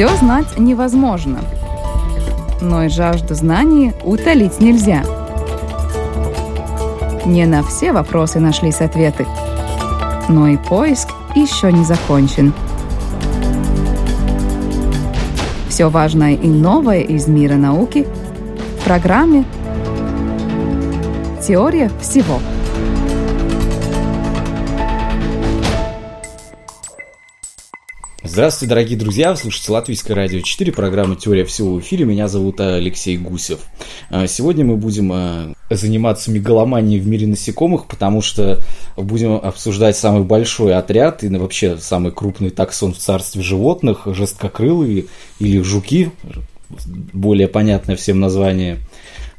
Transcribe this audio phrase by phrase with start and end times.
[0.00, 1.40] Все знать невозможно,
[2.62, 5.02] но и жажду знаний утолить нельзя.
[7.26, 9.26] Не на все вопросы нашлись ответы,
[10.30, 12.54] но и поиск еще не закончен.
[15.68, 18.06] Все важное и новое из мира науки
[18.80, 19.44] в программе
[21.46, 22.40] «Теория всего».
[28.32, 29.32] Здравствуйте, дорогие друзья!
[29.32, 32.04] Вы слушаете Латвийское радио 4, программа «Теория всего» в эфире.
[32.04, 33.58] Меня зовут Алексей Гусев.
[34.08, 38.60] А, сегодня мы будем а, заниматься мегаломанией в мире насекомых, потому что
[38.96, 45.06] будем обсуждать самый большой отряд и вообще самый крупный таксон в царстве животных, жесткокрылые
[45.40, 46.12] или жуки,
[47.12, 48.78] более понятное всем название–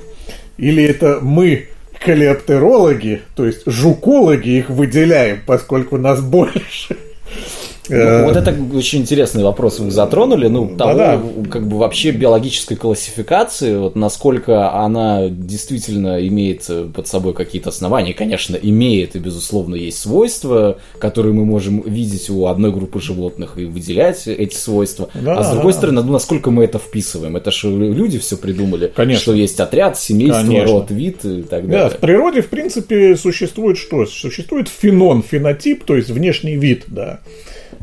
[0.56, 1.68] или это мы
[2.00, 6.96] колеоптерологи, то есть жукологи их выделяем, поскольку нас больше.
[7.32, 7.59] Yeah.
[7.90, 11.48] Ну, вот это очень интересный вопрос вы затронули, ну, того, да -да.
[11.48, 18.56] как бы вообще биологической классификации, вот насколько она действительно имеет под собой какие-то основания, конечно,
[18.56, 24.26] имеет и, безусловно, есть свойства, которые мы можем видеть у одной группы животных и выделять
[24.26, 25.78] эти свойства, да, а с другой да.
[25.78, 29.22] стороны, ну, насколько мы это вписываем, это же люди все придумали, конечно.
[29.22, 30.72] что есть отряд, семейство, конечно.
[30.72, 31.84] род, вид и так далее.
[31.84, 34.06] Да, в природе, в принципе, существует что?
[34.06, 37.20] Существует фенон, фенотип, то есть внешний вид, да.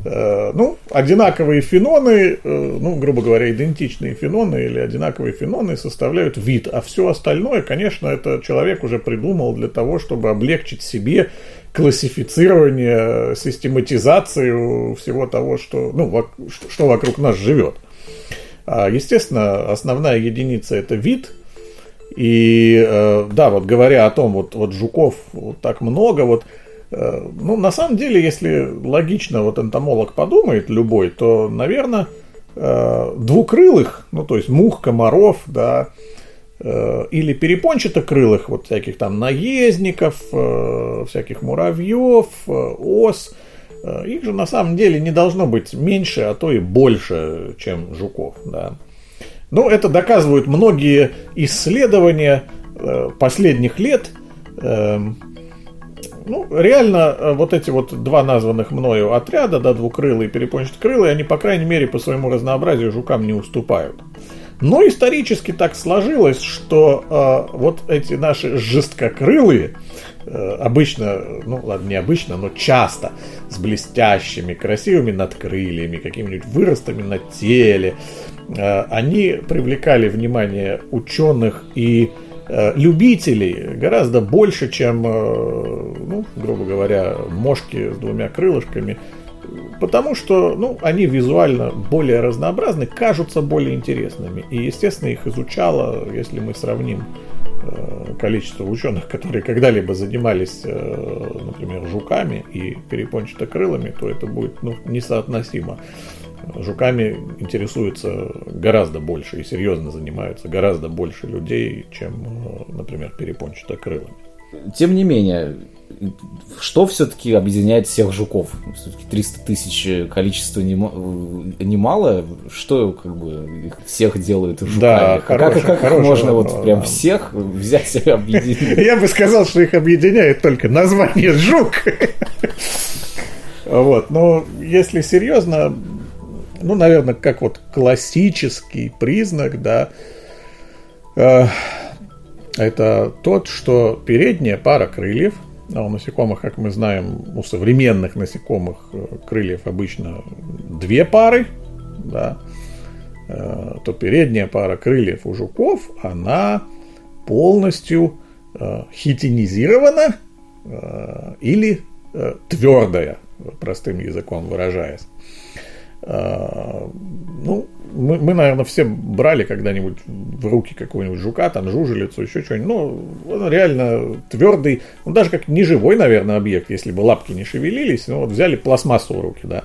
[0.05, 6.67] Э, ну, одинаковые феноны, э, ну, грубо говоря, идентичные феноны или одинаковые феноны составляют вид,
[6.71, 11.31] а все остальное, конечно, это человек уже придумал для того, чтобы облегчить себе
[11.73, 16.25] классифицирование, систематизацию всего того, что, ну,
[16.69, 17.75] что вокруг нас живет.
[18.67, 21.31] А, естественно, основная единица это вид,
[22.15, 26.45] и э, да, вот говоря о том, вот, вот жуков вот так много, вот
[26.89, 32.07] ну, на самом деле, если логично вот энтомолог подумает, любой, то, наверное,
[32.55, 35.89] э, двукрылых, ну, то есть мух, комаров, да,
[36.59, 40.21] э, или перепончатокрылых, вот всяких там наездников,
[41.07, 43.35] всяких муравьев, ос,
[44.05, 48.35] их же на самом деле не должно быть меньше, а то и больше, чем жуков,
[48.45, 48.75] да.
[49.51, 52.43] Ну, это доказывают многие исследования
[53.19, 54.11] последних лет,
[54.61, 55.17] эм,
[56.27, 61.23] ну, реально, э, вот эти вот два названных мною отряда, да, двукрылые и перепончатокрылые, они,
[61.23, 63.95] по крайней мере, по своему разнообразию жукам не уступают.
[64.59, 69.75] Но исторически так сложилось, что э, вот эти наши жесткокрылые,
[70.25, 73.11] э, обычно, ну ладно, не обычно, но часто,
[73.49, 77.95] с блестящими, красивыми надкрыльями, какими-нибудь выростами на теле,
[78.49, 82.11] э, они привлекали внимание ученых и
[82.49, 88.97] любителей гораздо больше, чем, ну, грубо говоря, мошки с двумя крылышками–
[89.79, 94.43] Потому что ну, они визуально более разнообразны, кажутся более интересными.
[94.49, 97.03] И, естественно, их изучало, если мы сравним э,
[98.19, 105.79] количество ученых, которые когда-либо занимались, э, например, жуками и перепончатокрылыми, то это будет ну, несоотносимо.
[106.55, 114.13] Жуками интересуются гораздо больше и серьезно занимаются гораздо больше людей, чем, э, например, перепончатокрылыми.
[114.75, 115.57] Тем не менее,
[116.59, 118.49] что все-таки объединяет всех жуков?
[118.75, 122.25] Все-таки 300 тысяч количество немало.
[122.51, 124.79] Что как бы их всех делает жуками?
[124.79, 126.85] Да, хороший, как, как можно вопрос, вот прям да.
[126.85, 128.77] всех взять и объединить?
[128.77, 131.83] Я бы сказал, что их объединяет только название жук.
[133.65, 135.75] Вот, но если серьезно,
[136.61, 139.89] ну, наверное, как вот классический признак, да,
[141.17, 141.47] э,
[142.55, 145.33] это тот, что передняя пара крыльев–
[145.73, 150.23] а у насекомых, как мы знаем, у современных насекомых э, крыльев обычно
[150.69, 151.47] две пары,
[152.03, 152.37] да,
[153.27, 156.63] э, то передняя пара крыльев у жуков, она
[157.25, 158.17] полностью
[158.53, 160.15] э, хитинизирована
[161.39, 161.79] или
[162.49, 163.19] твердая,
[163.61, 165.07] простым языком выражаясь.
[166.01, 172.67] Ну, мы, мы, наверное, все брали когда-нибудь в руки какого-нибудь жука, там жужелицу, еще что-нибудь.
[172.67, 178.07] Ну, он реально твердый, он даже как неживой, наверное, объект, если бы лапки не шевелились,
[178.07, 179.63] ну, вот взяли пластмассу в руки, да.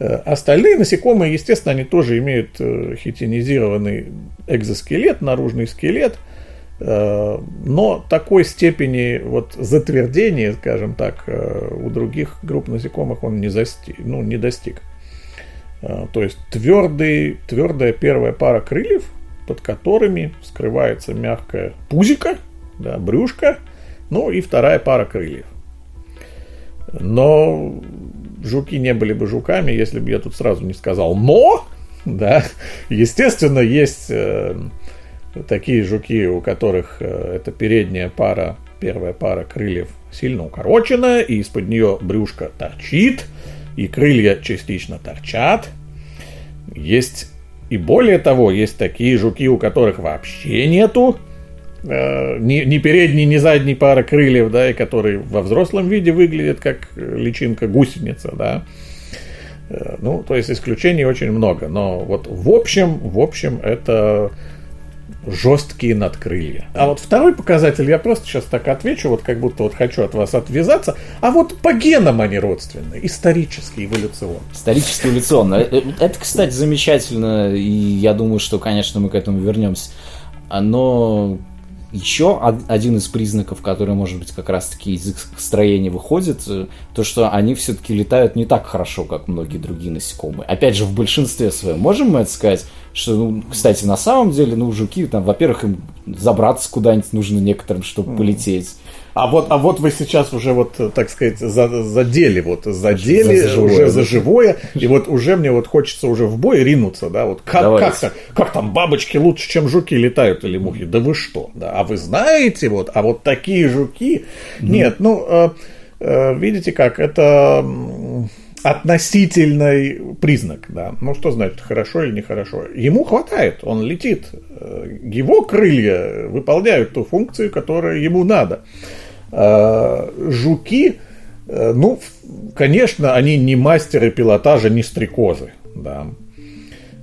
[0.00, 4.06] Э, остальные насекомые, естественно, они тоже имеют э, хитинизированный
[4.46, 6.18] экзоскелет, наружный скелет,
[6.80, 13.96] э, но такой степени вот затвердения, скажем так, у других групп насекомых он не, застиг,
[13.98, 14.80] ну, не достиг.
[15.82, 19.04] А, то есть твердый, твердая первая пара крыльев,
[19.46, 22.38] под которыми скрывается мягкая пузика,
[22.78, 23.58] да, брюшко,
[24.10, 25.46] ну и вторая пара крыльев.
[26.92, 27.80] Но
[28.42, 31.66] жуки не были бы жуками, если бы я тут сразу не сказал «но»,
[32.04, 32.44] да,
[32.88, 34.56] естественно, есть э,
[35.48, 41.68] такие жуки, у которых э, эта передняя пара, первая пара крыльев сильно укорочена, и из-под
[41.68, 43.26] нее брюшко торчит,
[43.80, 45.70] и крылья частично торчат.
[46.74, 47.32] Есть
[47.70, 51.16] и более того, есть такие жуки, у которых вообще нету
[51.84, 56.60] э, ни, ни передней, ни задней пары крыльев, да, и которые во взрослом виде выглядят
[56.60, 58.64] как личинка гусеница, да.
[59.70, 64.30] Э, ну, то есть исключений очень много, но вот в общем, в общем, это
[65.26, 66.66] жесткие надкрылья.
[66.74, 70.14] А вот второй показатель, я просто сейчас так отвечу, вот как будто вот хочу от
[70.14, 74.40] вас отвязаться, а вот по генам они родственны, исторически, эволюционно.
[74.52, 75.54] Исторически, эволюционно.
[75.56, 79.90] Э, э, это, кстати, замечательно, и я думаю, что, конечно, мы к этому вернемся.
[80.52, 81.38] Но
[81.92, 87.04] еще один из признаков, который, может быть, как раз-таки из их строения выходит, э, то,
[87.04, 90.46] что они все-таки летают не так хорошо, как многие другие насекомые.
[90.46, 91.80] Опять же, в большинстве своем.
[91.80, 92.64] Можем мы это сказать?
[92.92, 97.82] Что, ну, кстати, на самом деле, ну, жуки, там, во-первых, им забраться куда-нибудь нужно некоторым,
[97.82, 98.70] чтобы полететь.
[99.14, 103.48] А вот, а вот вы сейчас уже вот, так сказать, за, задели, вот задели за,
[103.48, 107.10] за живое, уже за живое, и вот уже мне вот хочется уже в бой ринуться,
[107.10, 111.14] да, вот как, как, как там бабочки лучше, чем жуки летают или мухи, да вы
[111.14, 114.26] что, да, а вы знаете вот, а вот такие жуки,
[114.60, 114.66] mm.
[114.66, 115.50] нет, ну, э,
[116.00, 117.64] э, видите как, это
[118.62, 120.94] относительный признак, да.
[121.00, 122.64] Ну, что значит, хорошо или нехорошо?
[122.74, 124.28] Ему хватает, он летит.
[124.32, 128.60] Э, его крылья выполняют ту функцию, которая ему надо.
[129.32, 130.98] А, жуки,
[131.46, 132.00] э, ну,
[132.54, 136.06] конечно, они не мастеры пилотажа, не стрекозы, да.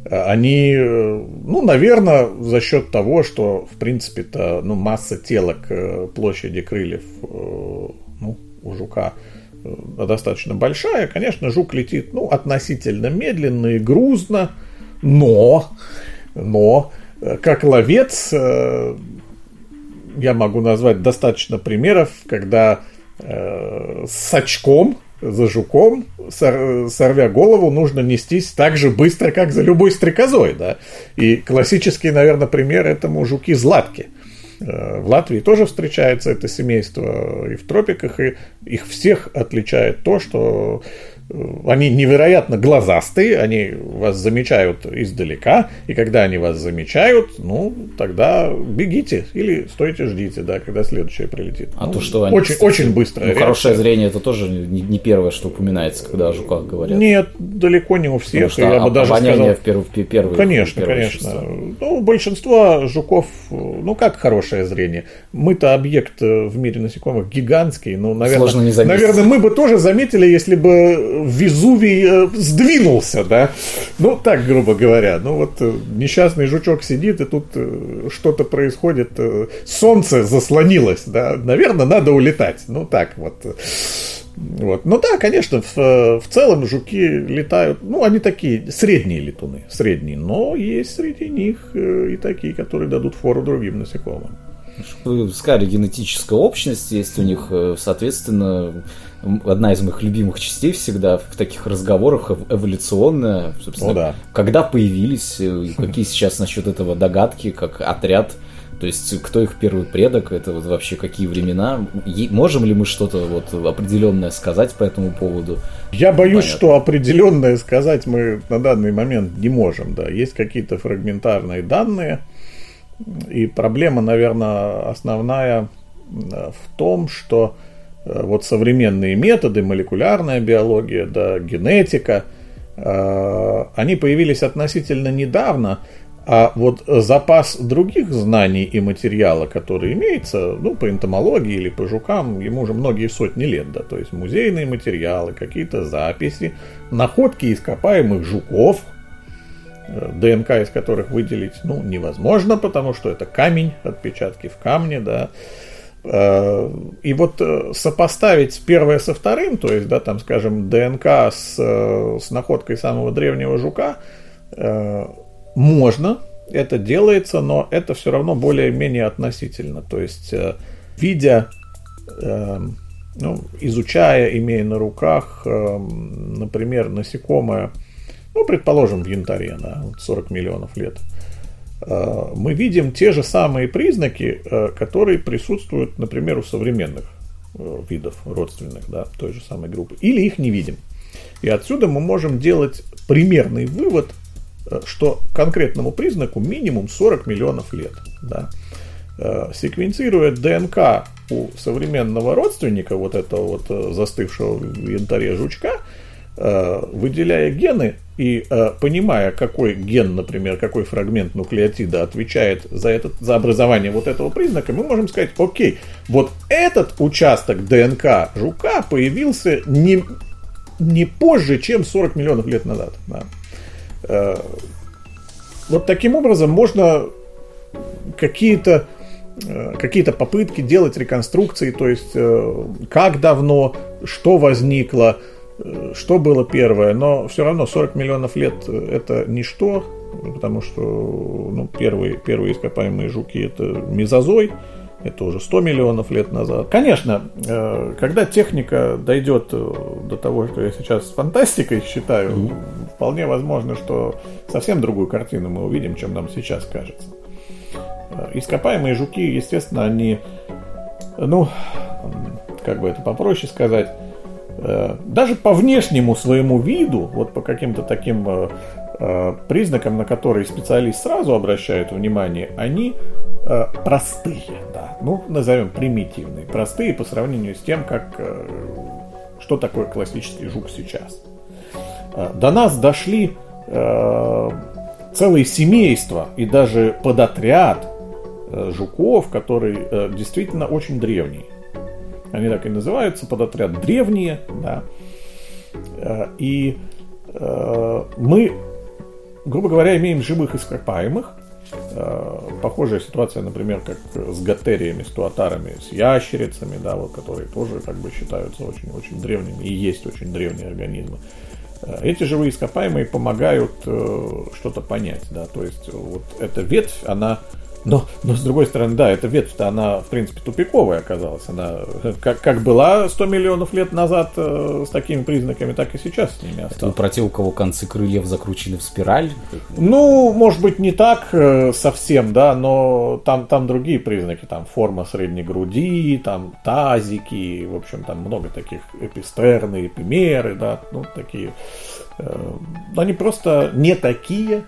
[0.09, 6.61] Они, э, ну, наверное, за счет того, что, в принципе-то, ну, масса тела к площади
[6.61, 9.13] крыльев, ну, у жука–
[9.97, 14.51] достаточно большая, конечно, жук летит ну, относительно медленно и грузно,
[15.01, 15.71] но,
[16.35, 18.95] но э, как ловец э,
[20.17, 22.81] я могу назвать достаточно примеров, когда
[23.19, 30.53] с очком за жуком, сорвя голову, нужно нестись так же быстро, как за любой стрекозой.
[30.53, 30.77] Да?
[31.15, 34.16] И классический, наверное, пример этому жуки-златки– Э,
[34.59, 40.83] в Латвии тоже встречается это семейство и в тропиках, и их всех отличает то, что
[41.29, 49.25] они невероятно глазастые, они вас замечают издалека, и когда они вас замечают, ну, тогда бегите
[49.33, 51.69] или стойте, ждите, да, когда следующее прилетит.
[51.77, 52.35] А ну, то, что они...
[52.35, 53.25] Очень, кстати, очень быстро.
[53.25, 56.97] Ну, хорошее зрение, это тоже не, не первое, что упоминается, когда о жуках говорят.
[56.97, 58.49] Нет, далеко не у всех.
[58.49, 59.53] Потому что я бы даже сказал...
[59.53, 60.09] в перв...
[60.09, 61.11] первый, Конечно, конечно.
[61.11, 61.43] Чувство.
[61.81, 65.05] Ну, большинство жуков, ну, как хорошее зрение.
[65.33, 68.47] Мы-то объект в мире насекомых гигантский, ну, наверное...
[68.47, 69.01] Сложно не заметить.
[69.01, 73.51] Наверное, мы бы тоже заметили, если бы Везувий э, сдвинулся, да,
[73.99, 79.19] ну так, грубо говоря, ну вот э, несчастный жучок сидит, и тут э, что-то происходит,
[79.65, 83.45] солнце заслонилось, да, наверное, надо улетать, ну так вот.
[84.35, 84.85] Вот.
[84.85, 90.55] Ну да, конечно, в, в целом жуки летают, ну они такие средние летуны, средние, но
[90.55, 94.37] есть среди них и такие, которые дадут фору другим насекомым.
[95.33, 98.83] Сказали, генетическая общность есть у них, соответственно,
[99.45, 104.15] одна из моих любимых частей всегда в таких разговорах эволюционная, собственно, О, да.
[104.33, 108.35] когда появились, э, какие сейчас насчет этого догадки, как отряд,
[108.79, 111.87] то есть кто их первый предок, это вот вообще какие времена,
[112.29, 115.57] можем ли мы что-то вот определенное сказать по этому поводу?
[115.91, 116.57] Я боюсь, Понятно.
[116.57, 122.21] что определенное сказать мы на данный момент не можем, да, есть какие-то фрагментарные данные,
[123.29, 125.69] и проблема, наверное, основная
[126.11, 127.55] э, в том, что
[128.07, 132.25] вот современные методы, молекулярная биология, да, генетика,
[132.75, 135.79] э, они появились относительно недавно,
[136.25, 142.41] а вот запас других знаний и материала, который имеется, ну, по энтомологии или по жукам,
[142.41, 146.53] ему уже многие сотни лет, да, то есть музейные материалы, какие-то записи,
[146.91, 148.81] находки ископаемых жуков,
[149.87, 155.29] э, ДНК из которых выделить, ну, невозможно, потому что это камень, отпечатки в камне, да,
[155.29, 155.66] Э,
[156.07, 162.19] и вот э, сопоставить первое со вторым, то есть, да, там, скажем, ДНК с, э,
[162.21, 163.97] с находкой самого древнего жука,
[165.55, 169.81] можно, это делается, но это все равно более-менее относительно.
[169.81, 170.33] То есть,
[170.97, 171.49] видя,
[172.17, 177.71] ну, изучая, имея на руках, например, насекомое,
[178.33, 181.36] ну, предположим, в янтаре, да, 40 миллионов лет– Э,
[181.85, 187.05] мы видим те же самые признаки, э, которые присутствуют, например, у современных
[187.55, 190.77] э, видов родственных, да, той же самой группы, или их не видим.
[191.41, 194.09] И отсюда мы можем делать примерный вывод,
[194.85, 197.93] что конкретному признаку минимум 40 миллионов лет.
[198.21, 198.49] Да.
[199.53, 205.79] Секвенцируя ДНК у современного родственника, вот этого вот застывшего в янтаре жучка,
[206.37, 213.35] выделяя гены, и э, понимая, какой ген, например, какой фрагмент нуклеотида отвечает за, этот, за
[213.35, 215.77] образование вот этого признака, мы можем сказать, окей,
[216.09, 220.03] вот этот участок ДНК жука появился не,
[220.79, 222.93] не позже, чем 40 миллионов лет назад.
[223.05, 223.23] Да.
[224.03, 224.35] Э,
[225.69, 227.05] вот таким образом можно
[228.17, 228.87] какие-то
[229.45, 233.75] э, какие-то попытки делать реконструкции, то есть э, как давно,
[234.05, 235.19] что возникло,
[235.93, 239.83] что было первое, но все равно 40 миллионов лет это ничто,
[240.33, 244.51] потому что ну, первые, первые ископаемые жуки это мезозой,
[245.03, 246.67] это уже 100 миллионов лет назад.
[246.69, 249.73] Конечно, э, когда техника дойдет э,
[250.09, 252.89] до того, что я сейчас фантастикой считаю, mm-hmm.
[252.95, 254.15] вполне возможно, что
[254.47, 257.07] совсем другую картину мы увидим, чем нам сейчас кажется.
[258.11, 260.19] Э, ископаемые жуки, естественно, они,
[261.17, 261.47] ну,
[262.65, 264.06] как бы это попроще сказать, Э,
[264.57, 268.49] даже по внешнему своему виду, вот по каким-то таким э,
[268.99, 272.95] э, признакам, на которые специалист сразу обращает внимание, они
[273.85, 278.19] простые, да, ну, назовем примитивные, простые по сравнению с тем, как,
[279.39, 281.23] что такое классический жук сейчас.
[282.33, 283.37] До нас дошли
[285.13, 287.87] целые семейства и даже подотряд
[288.51, 291.45] жуков, который действительно очень древний.
[292.31, 294.83] Они так и называются, подотряд древние, да.
[295.97, 296.77] Э, и
[297.33, 298.53] э, мы,
[299.45, 301.33] грубо говоря, имеем живых ископаемых.
[301.91, 307.79] Э, похожая ситуация, например, как с готериями, с туатарами, с ящерицами, да, вот, которые тоже
[307.79, 311.17] как бы считаются очень-очень древними и есть очень древние организмы.
[312.01, 317.41] Эти живые ископаемые помогают что-то понять, да, то есть вот эта ветвь, она
[317.87, 321.47] Но, но с другой стороны, да, эта ветвь-то, она, в принципе, тупиковая оказалась.
[321.47, 321.79] Она
[322.19, 326.43] как, как была 100 миллионов лет назад э, с такими признаками, так и сейчас с
[326.43, 326.75] ними осталась.
[326.75, 329.31] Это про те, у кого концы крыльев закручены в спираль?
[329.77, 334.45] Ну, может быть, не так э, совсем, да, но там, там другие признаки.
[334.45, 341.05] Там форма средней груди, там тазики, в общем, там много таких эпистерны, эпимеры, да, ну,
[341.15, 341.53] такие.
[342.19, 342.51] Э,
[342.97, 344.65] они просто не такие,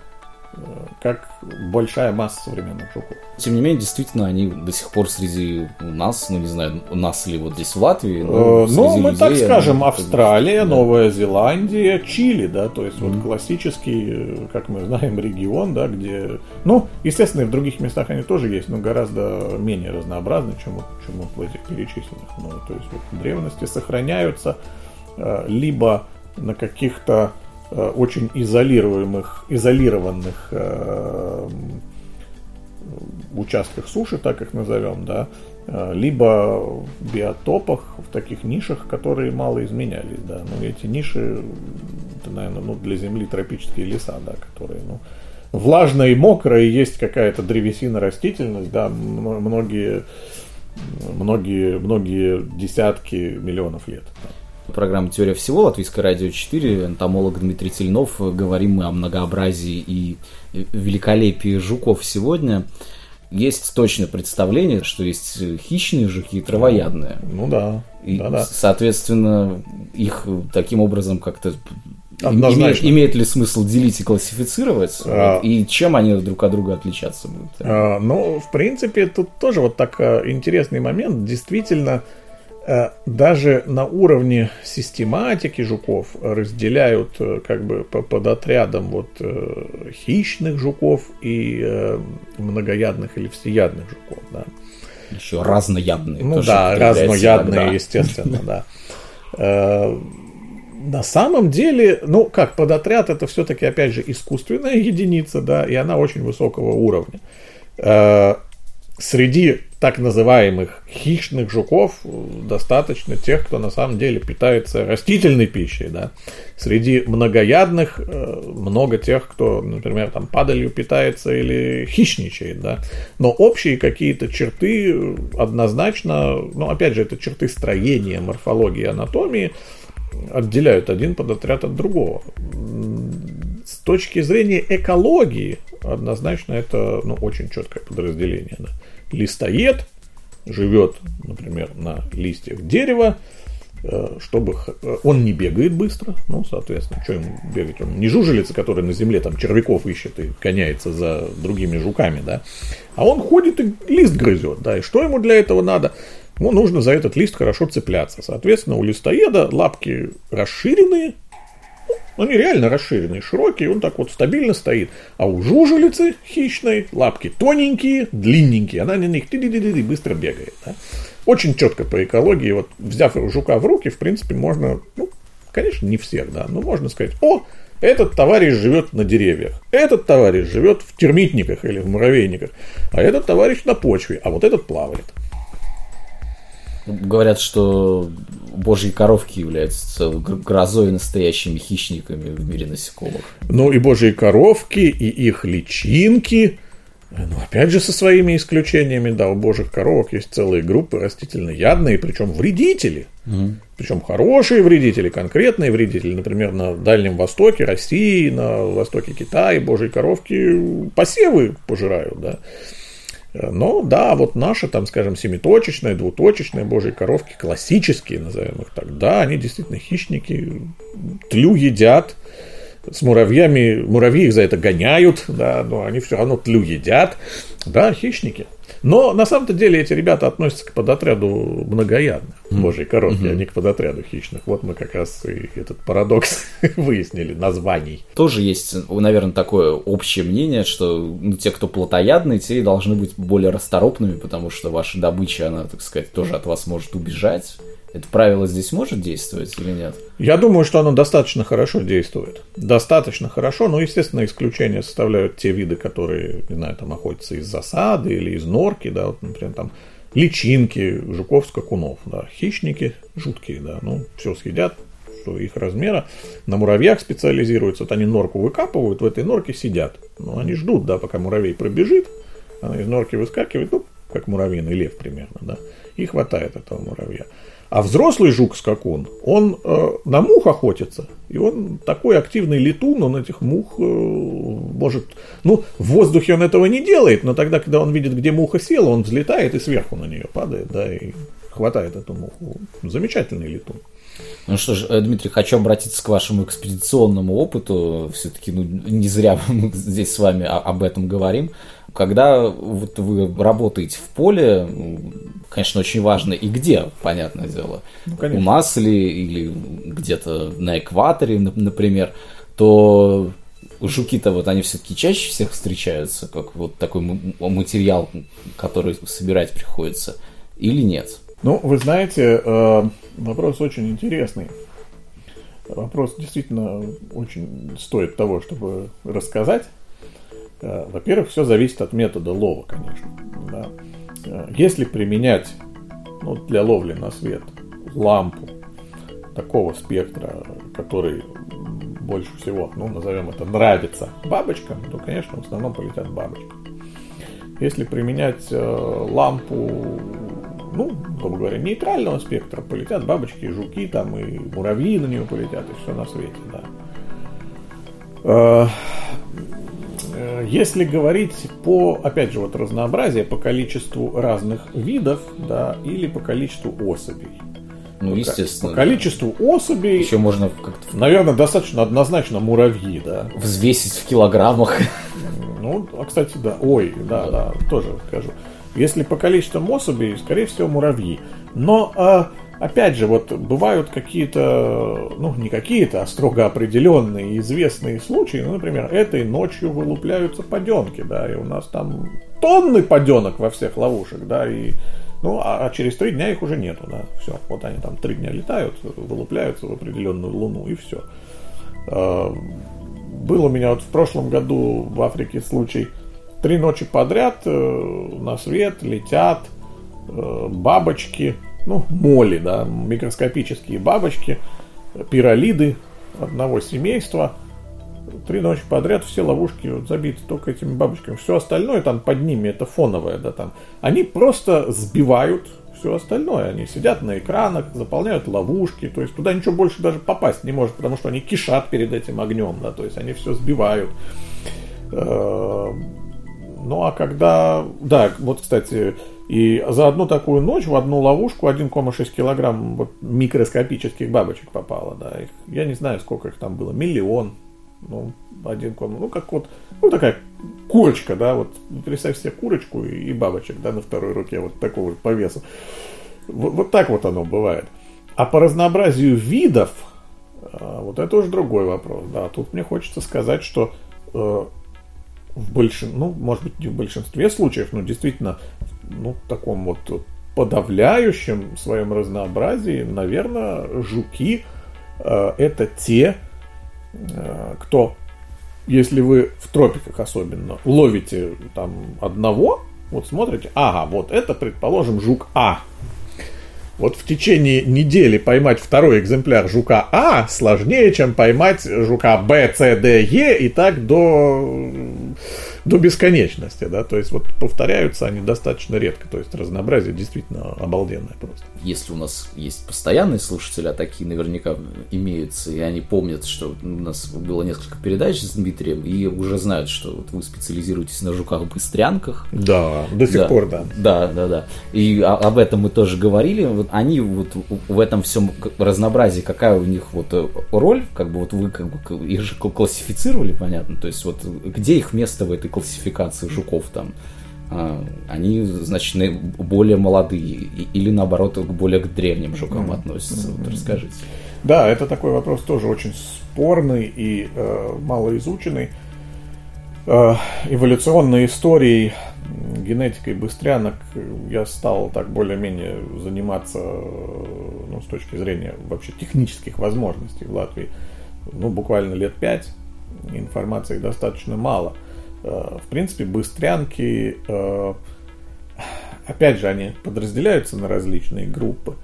[1.00, 1.28] как
[1.72, 3.16] большая масса современных жуков.
[3.38, 7.26] Тем не менее, действительно, они до сих пор среди нас, ну не знаю, у нас
[7.26, 8.22] ли вот здесь в Латвии.
[8.22, 10.70] Э, ну, мы людей, так скажем, они, Австралия, да.
[10.76, 13.12] Новая Зеландия, Чили, да, то есть mm-hmm.
[13.12, 18.10] вот классический, э, как мы знаем, регион, да, где, ну, естественно, и в других местах
[18.10, 22.28] они тоже есть, но гораздо менее разнообразны, чем, чем вот в этих перечисленных.
[22.38, 24.56] Ну, то есть вот древности сохраняются
[25.16, 27.32] э, либо на каких-то
[27.70, 31.48] очень изолируемых, изолированных э,
[33.34, 35.28] участках суши, так их назовем, да,
[35.66, 40.42] э, либо в биотопах, в таких нишах, которые мало изменялись, да.
[40.44, 41.42] Ну, эти ниши,
[42.20, 44.98] это, наверное, ну, для Земли тропические леса, да, которые, ну,
[45.52, 50.02] влажно и мокро, и есть какая-то древесина, растительность, да, многие,
[51.14, 54.04] многие, многие десятки миллионов лет.
[54.22, 54.30] Да
[54.70, 58.16] программа «Теория всего», Латвийское радио 4, энтомолог Дмитрий Тельнов.
[58.18, 60.16] Говорим мы о многообразии и
[60.52, 62.64] великолепии жуков сегодня.
[63.30, 67.18] Есть точное представление, что есть хищные жуки и травоядные.
[67.22, 67.84] Ну да.
[68.04, 68.44] И, да, да.
[68.44, 69.62] соответственно,
[69.94, 71.52] их таким образом как-то
[72.22, 75.00] Имеет, имеет ли смысл делить и классифицировать?
[75.06, 77.50] А, вот, и чем они друг от друга отличаться будут?
[77.60, 81.24] А, ну, в принципе, тут тоже вот так а, интересный момент.
[81.24, 82.02] Действительно,
[83.06, 91.02] даже на уровне систематики жуков разделяют э, как бы по подотрядам вот э, хищных жуков
[91.20, 91.98] и
[92.38, 94.44] многоядных или всеядных жуков, да.
[95.10, 96.22] Еще разноядные.
[96.22, 98.40] Ну да, разноядные, естественно,
[99.36, 99.96] да.
[100.82, 105.96] На самом деле, ну как, подотряд это все-таки, опять же, искусственная единица, да, и она
[105.96, 107.20] очень высокого уровня
[109.00, 115.88] среди так называемых хищных жуков достаточно тех, кто на самом деле питается растительной пищей.
[115.88, 116.12] Да.
[116.56, 122.60] Среди многоядных э, много тех, кто, например, там падалью питается или хищничает.
[122.60, 122.80] Да.
[123.18, 129.52] Но общие какие-то черты однозначно, ну опять же, это черты строения, морфологии, анатомии,
[130.30, 132.22] отделяют один подотряд от другого.
[133.64, 138.56] С точки зрения экологии, однозначно это ну, очень четкое подразделение.
[138.58, 138.68] Да
[139.12, 139.86] листоед
[140.46, 143.18] живет, например, на листьях дерева,
[143.82, 147.80] э, чтобы э, он не бегает быстро, ну, соответственно, что ему бегать?
[147.80, 152.42] Он не жужелица, который на земле там червяков ищет и гоняется за другими жуками, да,
[152.96, 155.92] а он ходит и лист грызет, да, и что ему для этого надо?
[156.38, 158.22] Ему нужно за этот лист хорошо цепляться.
[158.22, 161.12] Соответственно, у листоеда лапки расширенные,
[162.16, 164.90] они реально расширенные, широкие, он так вот стабильно стоит.
[165.16, 170.14] А у жужелицы хищной лапки тоненькие, длинненькие, она на них ты -ди -ди -ди, быстро
[170.14, 170.54] бегает.
[170.64, 170.74] Да?
[171.26, 175.10] Очень четко по экологии, вот взяв жука в руки, в принципе, можно, ну,
[175.52, 177.42] конечно, не всех, да, но можно сказать, о,
[177.80, 182.50] этот товарищ живет на деревьях, этот товарищ живет в термитниках или в муравейниках,
[182.92, 185.04] а этот товарищ на почве, а вот этот плавает.
[186.86, 188.10] Говорят, что
[188.54, 193.22] божьи коровки являются грозой настоящими хищниками в мире насекомых.
[193.48, 196.58] Ну и божьи коровки, и их личинки,
[197.10, 202.32] ну, опять же, со своими исключениями, да, у божьих коровок есть целые группы растительноядные, причем
[202.32, 203.06] вредители.
[203.26, 203.54] Угу.
[203.76, 206.14] Причем хорошие вредители, конкретные вредители.
[206.14, 212.38] Например, на Дальнем Востоке, России, на Востоке Китая божьи коровки посевы пожирают, да.
[213.32, 219.22] Но да, вот наши, там, скажем, семиточечные, двуточечные божьи коровки, классические, назовем их так, да,
[219.22, 220.62] они действительно хищники,
[221.30, 222.16] тлю едят,
[222.90, 227.16] с муравьями, муравьи их за это гоняют, да, но они все равно тлю едят,
[227.66, 228.46] да, хищники.
[228.82, 232.60] Но на самом-то деле эти ребята относятся к подотряду многоядных mm.
[232.60, 233.32] божьей коровки, mm-hmm.
[233.32, 234.42] а не к подотряду хищных.
[234.46, 238.04] Вот мы как раз и этот парадокс выяснили названий.
[238.14, 243.50] Тоже есть, наверное, такое общее мнение, что ну, те, кто плотоядные, те должны быть более
[243.50, 247.58] расторопными, потому что ваша добыча, она, так сказать, тоже от вас может убежать.
[247.92, 249.96] Это правило здесь может действовать или нет?
[250.18, 252.42] Я думаю, что оно достаточно хорошо действует.
[252.56, 258.14] Достаточно хорошо, но, естественно, исключения составляют те виды, которые, не знаю, там охотятся из засады
[258.14, 259.72] или из норки, да, вот, например, там
[260.14, 264.74] личинки, жуков, скакунов, да, хищники жуткие, да, ну, все съедят,
[265.22, 266.06] что их размера.
[266.46, 269.96] На муравьях специализируются, вот они норку выкапывают, в этой норке сидят.
[270.18, 272.08] Ну, они ждут, да, пока муравей пробежит,
[272.62, 275.58] она из норки выскакивает, ну, как муравьиный лев примерно, да,
[275.96, 277.26] и хватает этого муравья.
[277.70, 283.40] А взрослый жук-скакун, он э, на мух охотится, и он такой активный летун, он этих
[283.40, 285.04] мух э, может...
[285.44, 288.88] Ну, в воздухе он этого не делает, но тогда, когда он видит, где муха села,
[288.90, 291.12] он взлетает и сверху на нее падает, да, и
[291.50, 292.56] хватает эту муху.
[292.82, 293.76] Замечательный летун.
[294.46, 298.10] Ну что ж, э, Дмитрий, хочу обратиться к вашему экспедиционному опыту.
[298.12, 301.50] Все-таки ну, не зря мы здесь с вами об этом говорим.
[301.94, 304.68] Когда вот вы работаете в поле,
[305.48, 307.82] конечно, очень важно и где, понятное дело.
[308.06, 309.52] Ну, У нас или, или
[309.86, 312.12] где-то на экваторе, например,
[312.56, 313.32] то
[313.80, 317.02] жуки-то вот они все-таки чаще всех встречаются, как вот такой
[317.40, 318.10] материал,
[318.56, 320.16] который собирать приходится,
[320.56, 321.18] или нет?
[321.42, 322.82] Ну, вы знаете, э,
[323.16, 324.48] вопрос очень интересный.
[325.66, 329.64] Вопрос действительно очень стоит того, чтобы рассказать.
[330.62, 333.08] Э, во-первых, все зависит от метода лова, конечно.
[333.50, 333.68] Да.
[334.26, 335.52] Э, если применять
[336.22, 337.42] ну, для ловли на свет
[337.94, 338.48] лампу
[339.34, 340.42] такого спектра,
[340.74, 341.24] который
[342.00, 346.52] больше всего, ну, назовем это, нравится бабочкам, то, конечно, в основном полетят бабочки.
[347.60, 349.54] Если применять э, лампу,
[350.72, 355.64] ну, грубо говоря, нейтрального спектра, полетят бабочки, и жуки, там, и муравьи на нее полетят,
[355.68, 356.62] и все на свете, да.
[358.24, 358.66] Э,
[360.40, 366.74] если говорить по, опять же, вот разнообразие, по количеству разных видов, да, или по количеству
[366.88, 367.28] особей.
[368.00, 368.70] Ну, естественно.
[368.70, 369.98] По количеству особей.
[369.98, 370.96] Еще можно как-то.
[370.96, 373.30] Наверное, достаточно однозначно муравьи, да.
[373.36, 374.78] Взвесить в килограммах.
[375.60, 376.56] Ну, а кстати, да.
[376.60, 378.30] Ой, да, да, тоже скажу.
[378.74, 381.20] Если по количеству особей, скорее всего, муравьи.
[381.54, 388.38] Но а, опять же, вот бывают какие-то, ну, не какие-то, а строго определенные известные случаи.
[388.38, 393.76] Ну, например, этой ночью вылупляются паденки, да, и у нас там тонны паденок во всех
[393.76, 394.74] ловушек, да, и
[395.22, 397.38] ну, а, а через три дня их уже нету, да, все.
[397.48, 401.02] Вот они там три дня летают, вылупляются в определенную луну, и все.
[401.88, 405.88] А, был у меня вот в прошлом году в Африке случай,
[406.42, 409.40] три ночи подряд э, на свет летят
[410.08, 411.36] э, бабочки,
[411.70, 414.38] ну, моли, да, микроскопические бабочки,
[415.08, 415.76] пиролиды
[416.20, 417.34] одного семейства.
[418.26, 421.14] Три ночи подряд все ловушки вот забиты только этими бабочками.
[421.14, 423.52] Все остальное там под ними, это фоновое, да, там.
[423.82, 425.46] Они просто сбивают
[425.78, 426.48] все остальное.
[426.48, 430.74] Они сидят на экранах, заполняют ловушки, то есть туда ничего больше даже попасть не может,
[430.74, 433.90] потому что они кишат перед этим огнем, да, то есть они все сбивают.
[434.90, 435.72] Э,
[436.64, 438.96] ну а когда, да, вот, кстати,
[439.30, 445.20] и за одну такую ночь в одну ловушку 1,6 килограмм вот микроскопических бабочек попало, да.
[445.20, 447.34] Их, я не знаю, сколько их там было, миллион.
[447.80, 448.12] Ну,
[448.44, 449.48] один ну как вот,
[449.80, 450.16] ну такая
[450.68, 454.94] курочка, да, вот представь себе курочку и, и бабочек, да, на второй руке, вот такого
[454.94, 455.42] по весу.
[456.26, 457.66] Вот, вот так вот оно бывает.
[458.16, 459.70] А по разнообразию видов,
[460.42, 462.28] а, вот это уже другой вопрос, да.
[462.30, 463.72] Тут мне хочется сказать, что
[464.12, 464.44] э,
[465.36, 468.38] в большин, ну, может быть, не в большинстве случаев, но действительно
[468.90, 469.78] ну, таком вот
[470.34, 474.44] подавляющем своем разнообразии, наверное, жуки
[474.98, 476.16] э, это те,
[476.92, 477.96] э, кто,
[478.66, 485.28] если вы в тропиках особенно ловите там одного, вот смотрите, ага, вот это, предположим, жук
[485.34, 485.60] А.
[486.78, 492.58] Вот в течение недели поймать второй экземпляр жука А сложнее, чем поймать жука Б, С,
[492.76, 494.62] Д, Е и так до
[495.70, 501.14] до бесконечности, да, то есть вот повторяются они достаточно редко, то есть разнообразие действительно обалденное
[501.20, 501.44] просто.
[501.62, 504.56] Если у нас есть постоянные слушатели, а такие наверняка
[504.90, 509.68] имеются, и они помнят, что у нас было несколько передач с Дмитрием, и уже знают,
[509.68, 512.26] что вот вы специализируетесь на жуках-быстрянках.
[512.32, 513.64] Да, до сих да, пор, да.
[513.76, 514.46] Да, да, да.
[514.72, 516.44] И об этом мы тоже говорили.
[516.44, 517.28] Вот они вот
[517.68, 521.68] в этом всем разнообразии, какая у них вот э, роль, как бы вот вы как
[521.68, 526.64] бы их же классифицировали, понятно, то есть вот где их место в этой классификации жуков
[526.72, 526.92] там,
[527.50, 532.74] а, они, значит, более молодые или наоборот более к древним жукам mm-hmm.
[532.74, 533.30] относятся.
[533.30, 533.92] Вот расскажите.
[534.44, 538.70] Да, это такой вопрос тоже очень спорный и э, малоизученный.
[539.86, 540.14] Э,
[540.48, 541.92] эволюционной историей,
[542.64, 543.74] генетикой быстрянок
[544.30, 550.68] я стал так более-менее заниматься ну, с точки зрения вообще технических возможностей в Латвии
[551.32, 552.48] ну, буквально лет пять.
[553.12, 554.74] Информации достаточно мало.
[555.22, 557.74] Э, в принципе, быстрянки, э,
[559.06, 561.76] опять же, они подразделяются на различные группы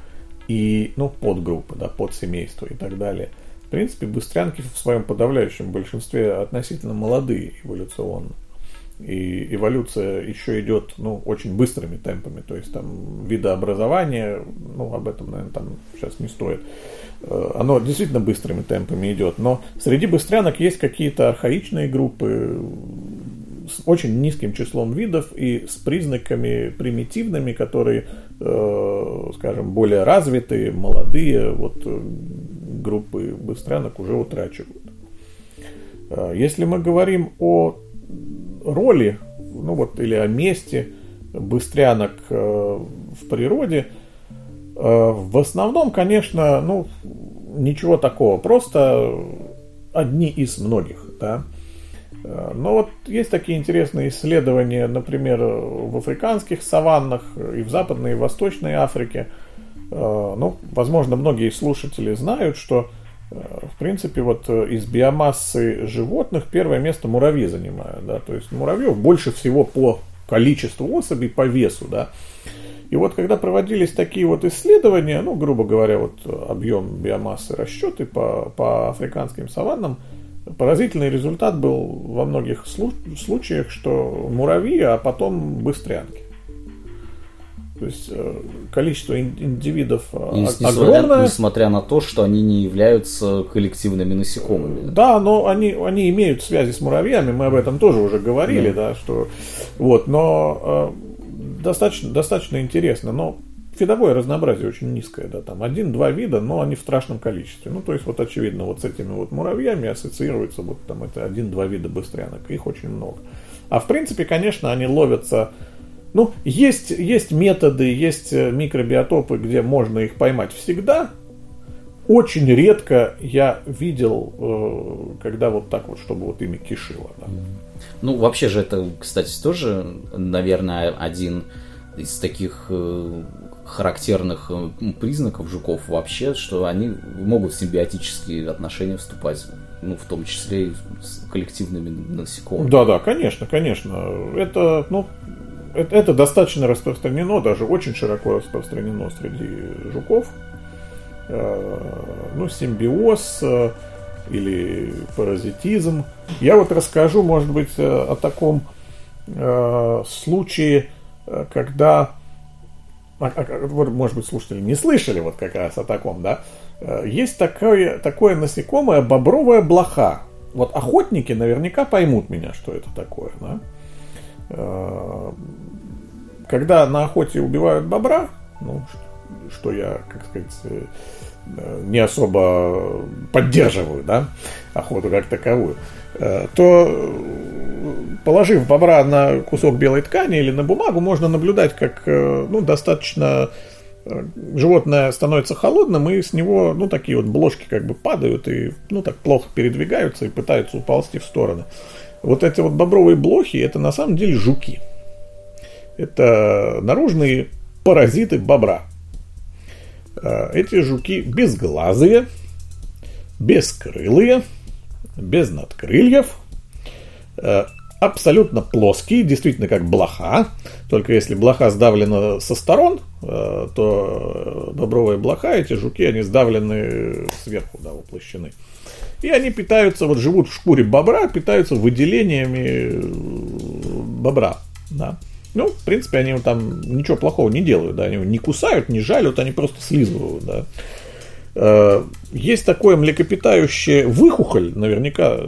[0.48, 3.30] и, ну, подгруппы, да, подсемейства и так далее.
[3.64, 8.30] В принципе, быстрянки в своем подавляющем большинстве относительно молодые эволюционно.
[9.00, 14.42] и эволюция еще идет ну, очень быстрыми темпами, то есть там видообразование,
[14.74, 16.62] ну об этом, наверное, там сейчас не стоит,
[17.22, 22.58] э, оно действительно быстрыми темпами идет, но среди быстрянок есть какие-то архаичные группы
[23.68, 28.06] с очень низким числом видов и с признаками примитивными, которые,
[28.40, 32.00] э, скажем, более развитые, молодые, вот э,
[32.82, 34.82] группы быстрянок уже утрачивают.
[36.34, 37.76] Если мы говорим о
[38.64, 40.88] роли, ну вот, или о месте
[41.32, 43.86] быстрянок э, в природе,
[44.76, 46.86] э, в основном, конечно, ну,
[47.56, 49.14] ничего такого, просто
[49.92, 51.44] одни из многих, да.
[52.24, 58.14] Э, но вот есть такие интересные исследования, например, в африканских саваннах и в Западной и
[58.14, 59.28] Восточной Африке.
[59.88, 62.90] Ну, возможно, многие слушатели знают, что
[63.30, 68.96] в принципе, вот э, из биомассы животных первое место муравьи занимают, да, то есть муравьев
[68.96, 69.98] больше всего по
[70.28, 72.10] количеству особей, по весу, да.
[72.90, 78.52] И вот когда проводились такие вот исследования, ну, грубо говоря, вот объем биомассы расчеты по,
[78.56, 79.98] по африканским саваннам,
[80.58, 86.26] поразительный результат был во многих случаях, что муравьи, а потом быстрянки.
[87.78, 88.34] То есть э,
[88.72, 90.44] количество индивидов э, огромное.
[90.62, 94.88] Несмотря, несмотря на то, что они не являются коллективными насекомыми.
[94.90, 98.90] Да, но они, они имеют связи с муравьями, мы об этом тоже уже говорили, да,
[98.90, 99.28] да что
[99.78, 103.36] вот, но э, достаточно, достаточно интересно, но
[103.80, 107.70] видовое разнообразие очень низкое, да, там один-два вида, но они в страшном количестве.
[107.70, 111.66] Ну, то есть, вот очевидно, вот с этими вот муравьями ассоциируется вот там это один-два
[111.66, 113.18] вида быстрянок, их очень много.
[113.68, 115.50] А в принципе, конечно, они ловятся
[116.16, 121.10] ну, есть, есть методы, есть э, микробиотопы, где можно их поймать всегда.
[122.08, 127.10] Очень редко я видел, э, когда вот так вот, чтобы вот ими кишило.
[127.18, 127.26] Да.
[128.00, 129.86] Ну, вообще же это, кстати, тоже,
[130.16, 131.44] наверное, один
[131.98, 133.22] из таких э,
[133.66, 134.50] характерных
[135.00, 139.44] признаков жуков вообще, что они могут в симбиотические отношения вступать,
[139.82, 142.70] ну, в том числе и с коллективными насекомыми.
[142.70, 144.32] Да, да, конечно, конечно.
[144.36, 145.06] Это, ну,
[145.74, 150.28] это, это достаточно распространено, даже очень широко распространено среди жуков.
[151.28, 151.78] Э,
[152.36, 153.70] ну, симбиоз э,
[154.30, 156.04] или паразитизм.
[156.40, 158.62] Я вот расскажу, может быть, э, о таком
[160.06, 160.86] случае,
[161.52, 162.12] когда
[163.18, 166.40] а, а, вот, может быть, слушатели не слышали вот как раз о таком, да,
[167.04, 170.22] есть такое, такое насекомое бобровая блоха.
[170.52, 173.60] Вот охотники наверняка поймут меня, что это такое, да
[176.48, 178.28] когда на охоте убивают бобра,
[178.60, 178.82] ну,
[179.50, 184.28] что я, как сказать, э, не особо поддерживаю, да,
[184.74, 185.76] охоту как таковую,
[186.14, 187.45] э, то э,
[188.26, 193.50] положив бобра на кусок белой ткани или на бумагу, можно наблюдать, как ну, достаточно
[194.54, 199.02] животное становится холодным, и с него, ну, такие вот бложки как бы падают и, ну,
[199.02, 201.64] так плохо передвигаются и пытаются уползти в стороны.
[202.22, 204.80] Вот эти вот бобровые блохи, это на самом деле жуки–
[205.96, 207.48] это наружные
[207.84, 208.82] паразиты бобра.
[210.16, 212.26] А, эти жуки безглазые,
[213.38, 214.42] бескрылые,
[215.16, 216.36] без надкрыльев,
[218.00, 220.48] абсолютно плоские, действительно как блоха.
[220.90, 227.78] Только если блоха сдавлена со сторон, а, то бобровые блоха, эти жуки, они сдавлены сверху,
[227.82, 228.52] да, воплощены.
[229.22, 233.00] И они питаются, вот живут в шкуре бобра, питаются выделениями
[234.22, 234.58] бобра.
[234.90, 235.18] Да.
[235.54, 239.38] Ну, в принципе, они там ничего плохого не делают, да, они не кусают, не жалят,
[239.38, 240.66] они просто слизывают, да.
[241.54, 245.40] Э, есть такое млекопитающее выхухоль, наверняка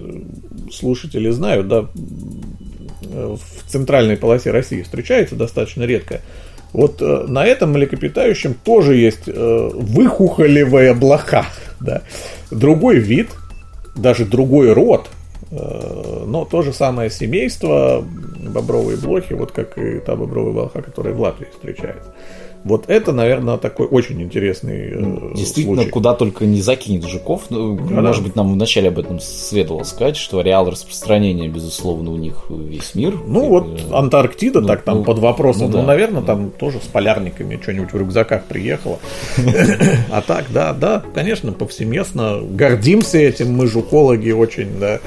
[0.71, 1.87] слушатели знают, да,
[3.01, 6.21] в центральной полосе России встречается достаточно редко.
[6.73, 11.47] Вот э, на этом млекопитающем тоже есть э, выхухолевая блоха,
[11.81, 12.03] да.
[12.51, 13.29] Другой вид,
[13.97, 15.09] даже другой род,
[15.51, 18.05] Э, но то же самое семейство,
[18.49, 22.13] бобровые блохи, вот как и та бобровая блоха, которая в Латвии встречается.
[22.69, 25.91] Вот это, наверное, такой очень интересный э, Действительно, случай.
[25.91, 27.45] куда только не закинет жуков.
[27.49, 32.17] Ну, да, может быть, нам вначале об этом следовало сказать, что ареал распространения, безусловно, у
[32.17, 33.15] них весь мир.
[33.27, 35.69] Ну, и, вот э, Антарктида, ну, так там ну, под вопросом.
[35.69, 35.81] Ну, да.
[35.81, 38.99] ну наверное, там тоже с полярниками что-нибудь в рюкзаках приехало.
[40.11, 45.01] А так, да, да, конечно, повсеместно гордимся этим, мы жукологи очень, да.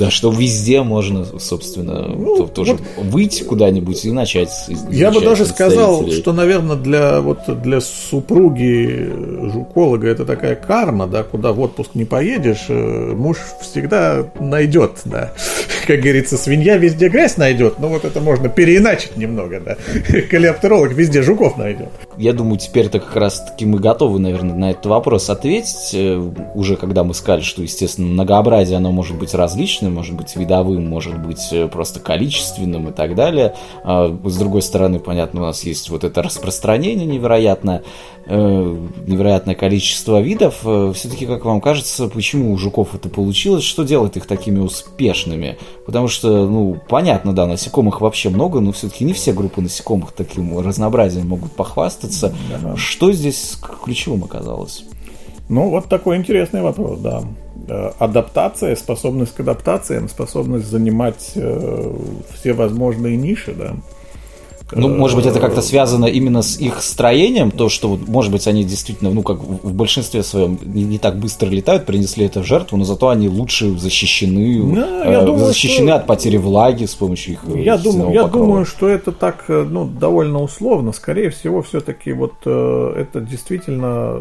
[0.00, 4.48] Да, что везде можно, собственно, ну, тоже вот выйти куда-нибудь и начать.
[4.90, 9.12] Я бы даже сказал, что, наверное, для вот для супруги
[9.52, 15.34] жуколога это такая карма, да, куда в отпуск не поедешь, э, муж всегда найдет, да.
[15.86, 19.76] Как говорится, свинья везде грязь найдет, но вот это можно переиначить немного, да.
[20.30, 21.90] Калеоптеролог везде жуков найдет.
[22.20, 26.22] Я думаю, теперь-то как раз-таки мы готовы, наверное, на этот вопрос ответить, э,
[26.54, 31.18] уже когда мы сказали, что, естественно, многообразие, оно может быть различным, может быть видовым, может
[31.18, 33.54] быть э, просто количественным и так далее.
[33.84, 37.84] А, с другой стороны, понятно, у нас есть вот это распространение невероятное,
[38.26, 40.58] э, невероятное количество видов.
[40.60, 43.64] Все-таки, как вам кажется, почему у жуков это получилось?
[43.64, 45.56] Что делает их такими успешными?
[45.86, 50.58] Потому что, ну, понятно, да, насекомых вообще много, но все-таки не все группы насекомых таким
[50.58, 52.09] разнообразием могут похвастаться.
[52.62, 52.76] Да.
[52.76, 54.84] Что здесь ключевым оказалось?
[55.48, 57.22] Ну, вот такой интересный вопрос, да.
[57.68, 61.96] Э, адаптация, способность к адаптациям, способность занимать э,
[62.34, 63.74] все возможные ниши, да.
[64.72, 68.64] Ну, может быть, это как-то связано именно с их строением, то, что, может быть, они
[68.64, 72.76] действительно, ну, как в большинстве своем, не, не так быстро летают, принесли это в жертву,
[72.76, 75.96] но зато они лучше защищены, да, э, думаю, защищены что...
[75.96, 79.84] от потери влаги с помощью их я думаю, Я думаю, что это так, э, ну,
[79.84, 80.92] довольно условно.
[80.92, 84.20] Скорее всего, все-таки вот э, это действительно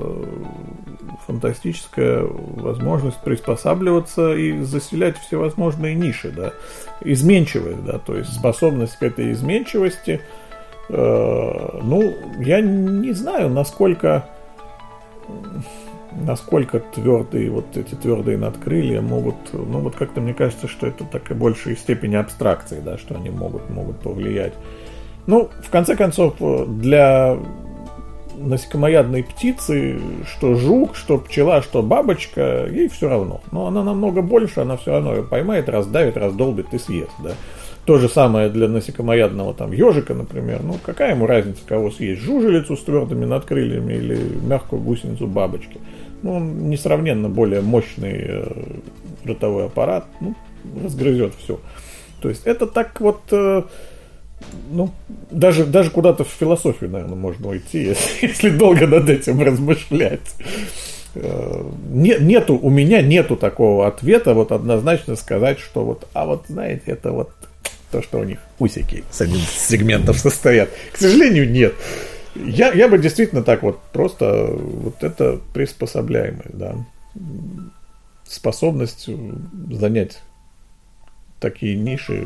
[1.27, 6.53] фантастическая возможность приспосабливаться и заселять всевозможные ниши, да,
[7.01, 10.38] изменчивость, да, то есть способность к этой изменчивости– Э,
[10.89, 14.25] ну, я не знаю, насколько
[16.11, 21.37] насколько твердые вот эти твердые надкрылья могут, ну вот как-то мне кажется, что это такая
[21.37, 24.53] большей степени абстракции, да, что они могут, могут повлиять.
[25.27, 27.37] Ну, в конце концов, для
[28.35, 33.41] насекомоядной птицы, что жук, что пчела, что бабочка, ей все равно.
[33.51, 37.31] Но она намного больше, она все равно ее поймает, раздавит, раздолбит и съест, да.
[37.89, 40.61] То же самое для насекомоядного там ежика, например.
[40.61, 42.21] Ну, какая ему разница, кого съесть?
[42.21, 45.79] Жужелицу с твердыми надкрыльями или мягкую гусеницу бабочки?
[46.21, 48.47] Ну, он несравненно более мощный э,
[49.25, 50.35] ротовой аппарат, ну,
[50.83, 51.59] разгрызет все.
[52.21, 53.63] То есть это так вот, э,
[54.71, 54.91] ну,
[55.31, 60.35] даже, даже куда-то в философию, наверное, можно уйти, если, если долго над этим размышлять.
[61.15, 66.43] Э, не, нету, у меня нету такого ответа, вот однозначно сказать, что вот, а вот,
[66.49, 67.31] знаете, это вот
[67.91, 70.69] то, что у них усики с одним из сегментов состоят.
[70.91, 71.73] К сожалению, нет.
[72.35, 76.75] Я, я бы действительно так вот просто вот это приспособляемость, да,
[78.25, 79.09] способность
[79.71, 80.19] занять
[81.39, 82.23] такие ниши,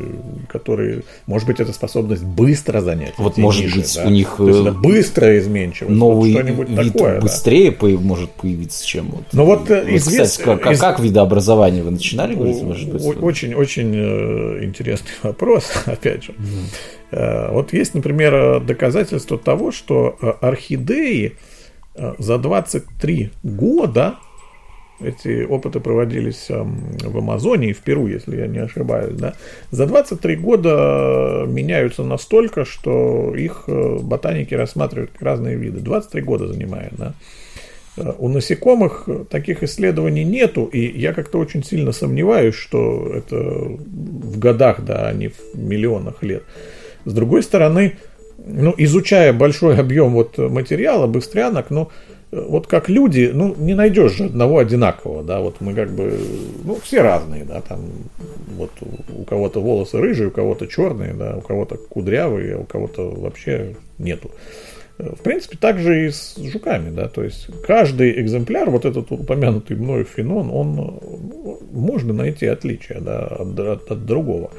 [0.48, 3.14] которые, может быть, это способность быстро занять.
[3.16, 4.06] Вот может ниши, быть да?
[4.06, 5.96] у них То есть это быстро изменчивость.
[5.96, 7.76] Новый вот что-нибудь вид такое, быстрее да.
[7.76, 9.24] по- может появиться, чем вот.
[9.32, 10.38] Ну вот, вот извест...
[10.38, 10.80] кстати, как, из...
[10.80, 13.02] как видообразование вы начинали говорить, может быть?
[13.22, 16.32] Очень, очень э, интересный вопрос, опять же.
[16.32, 17.52] Mm.
[17.52, 21.36] Вот есть, например, доказательство того, что э, орхидеи
[22.18, 24.16] за 23 года
[25.00, 29.14] эти опыты проводились эм, в Амазонии, в Перу, если я не ошибаюсь.
[29.14, 29.34] Да?
[29.70, 35.80] За 23 года меняются настолько, что их э, ботаники рассматривают как разные виды.
[35.80, 36.92] 23 года занимает.
[36.96, 37.14] Да?
[37.96, 44.38] Э, у насекомых таких исследований нету, и я как-то очень сильно сомневаюсь, что это в
[44.38, 46.44] годах, да, а не в миллионах лет.
[47.04, 47.96] С другой стороны,
[48.38, 51.90] ну, изучая большой объем вот материала, быстрянок, ну,
[52.34, 56.18] вот как люди, ну, не найдешь же одного одинакового, да, вот мы как бы,
[56.64, 57.80] ну, все разные, да, там,
[58.56, 58.70] вот
[59.16, 63.76] у кого-то волосы рыжие, у кого-то черные, да, у кого-то кудрявые, а у кого-то вообще
[63.98, 64.30] нету.
[64.98, 69.76] В принципе, так же и с жуками, да, то есть каждый экземпляр, вот этот упомянутый
[69.76, 71.00] мною фенон, он,
[71.72, 74.50] можно найти отличия, да, от, от, от другого.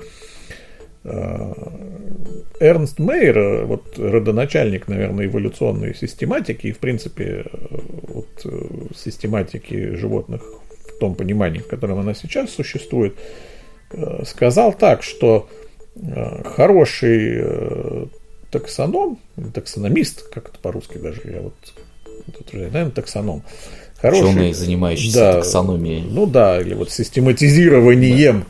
[1.05, 1.53] Э,
[2.59, 8.27] Эрнст Мейер, э, вот родоначальник, наверное, эволюционной систематики и, в принципе, э, вот,
[8.95, 10.41] систематики животных
[10.95, 13.15] в том понимании, в котором она сейчас существует,
[14.25, 15.47] сказал так, что
[16.45, 18.09] хороший
[18.49, 19.19] таксоном,
[19.53, 21.53] таксономист, как это по-русски даже, я вот,
[22.53, 23.43] наверное, таксоном,
[23.97, 26.03] хороший, Ученый, занимающийся да, таксономией.
[26.09, 28.45] Ну да, или вот систематизированием,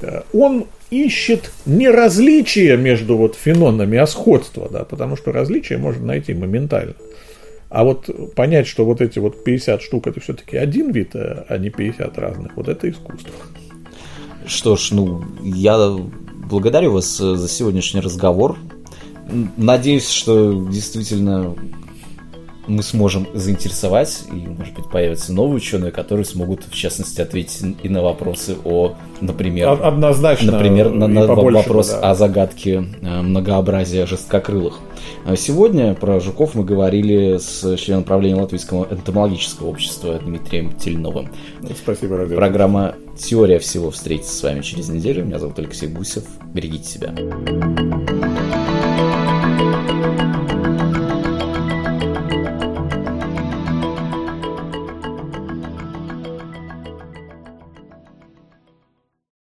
[0.00, 0.24] да, да.
[0.32, 6.34] он ищет не различия между вот фенонами, а сходство, да, потому что различия можно найти
[6.34, 6.94] моментально.
[7.68, 11.70] А вот понять, что вот эти вот 50 штук это все-таки один вид, а не
[11.70, 13.32] 50 разных, вот это искусство.
[14.46, 15.96] Что ж, ну, я
[16.48, 18.56] благодарю вас за сегодняшний разговор.
[19.56, 21.54] Надеюсь, что действительно
[22.70, 27.88] мы сможем заинтересовать, и, может быть, появятся новые ученые, которые смогут, в частности, ответить и
[27.88, 29.68] на вопросы о, например...
[29.82, 30.52] Однозначно.
[30.52, 32.10] Например, на, на вопрос да.
[32.10, 34.78] о загадке э, многообразия жесткокрылых.
[35.24, 41.30] А сегодня про жуков мы говорили с членом правления Латвийского энтомологического общества Дмитрием Тельновым.
[41.76, 42.36] Спасибо, Радио.
[42.36, 45.24] Программа «Теория всего» встретится с вами через неделю.
[45.24, 46.24] Меня зовут Алексей Гусев.
[46.54, 48.29] Берегите себя.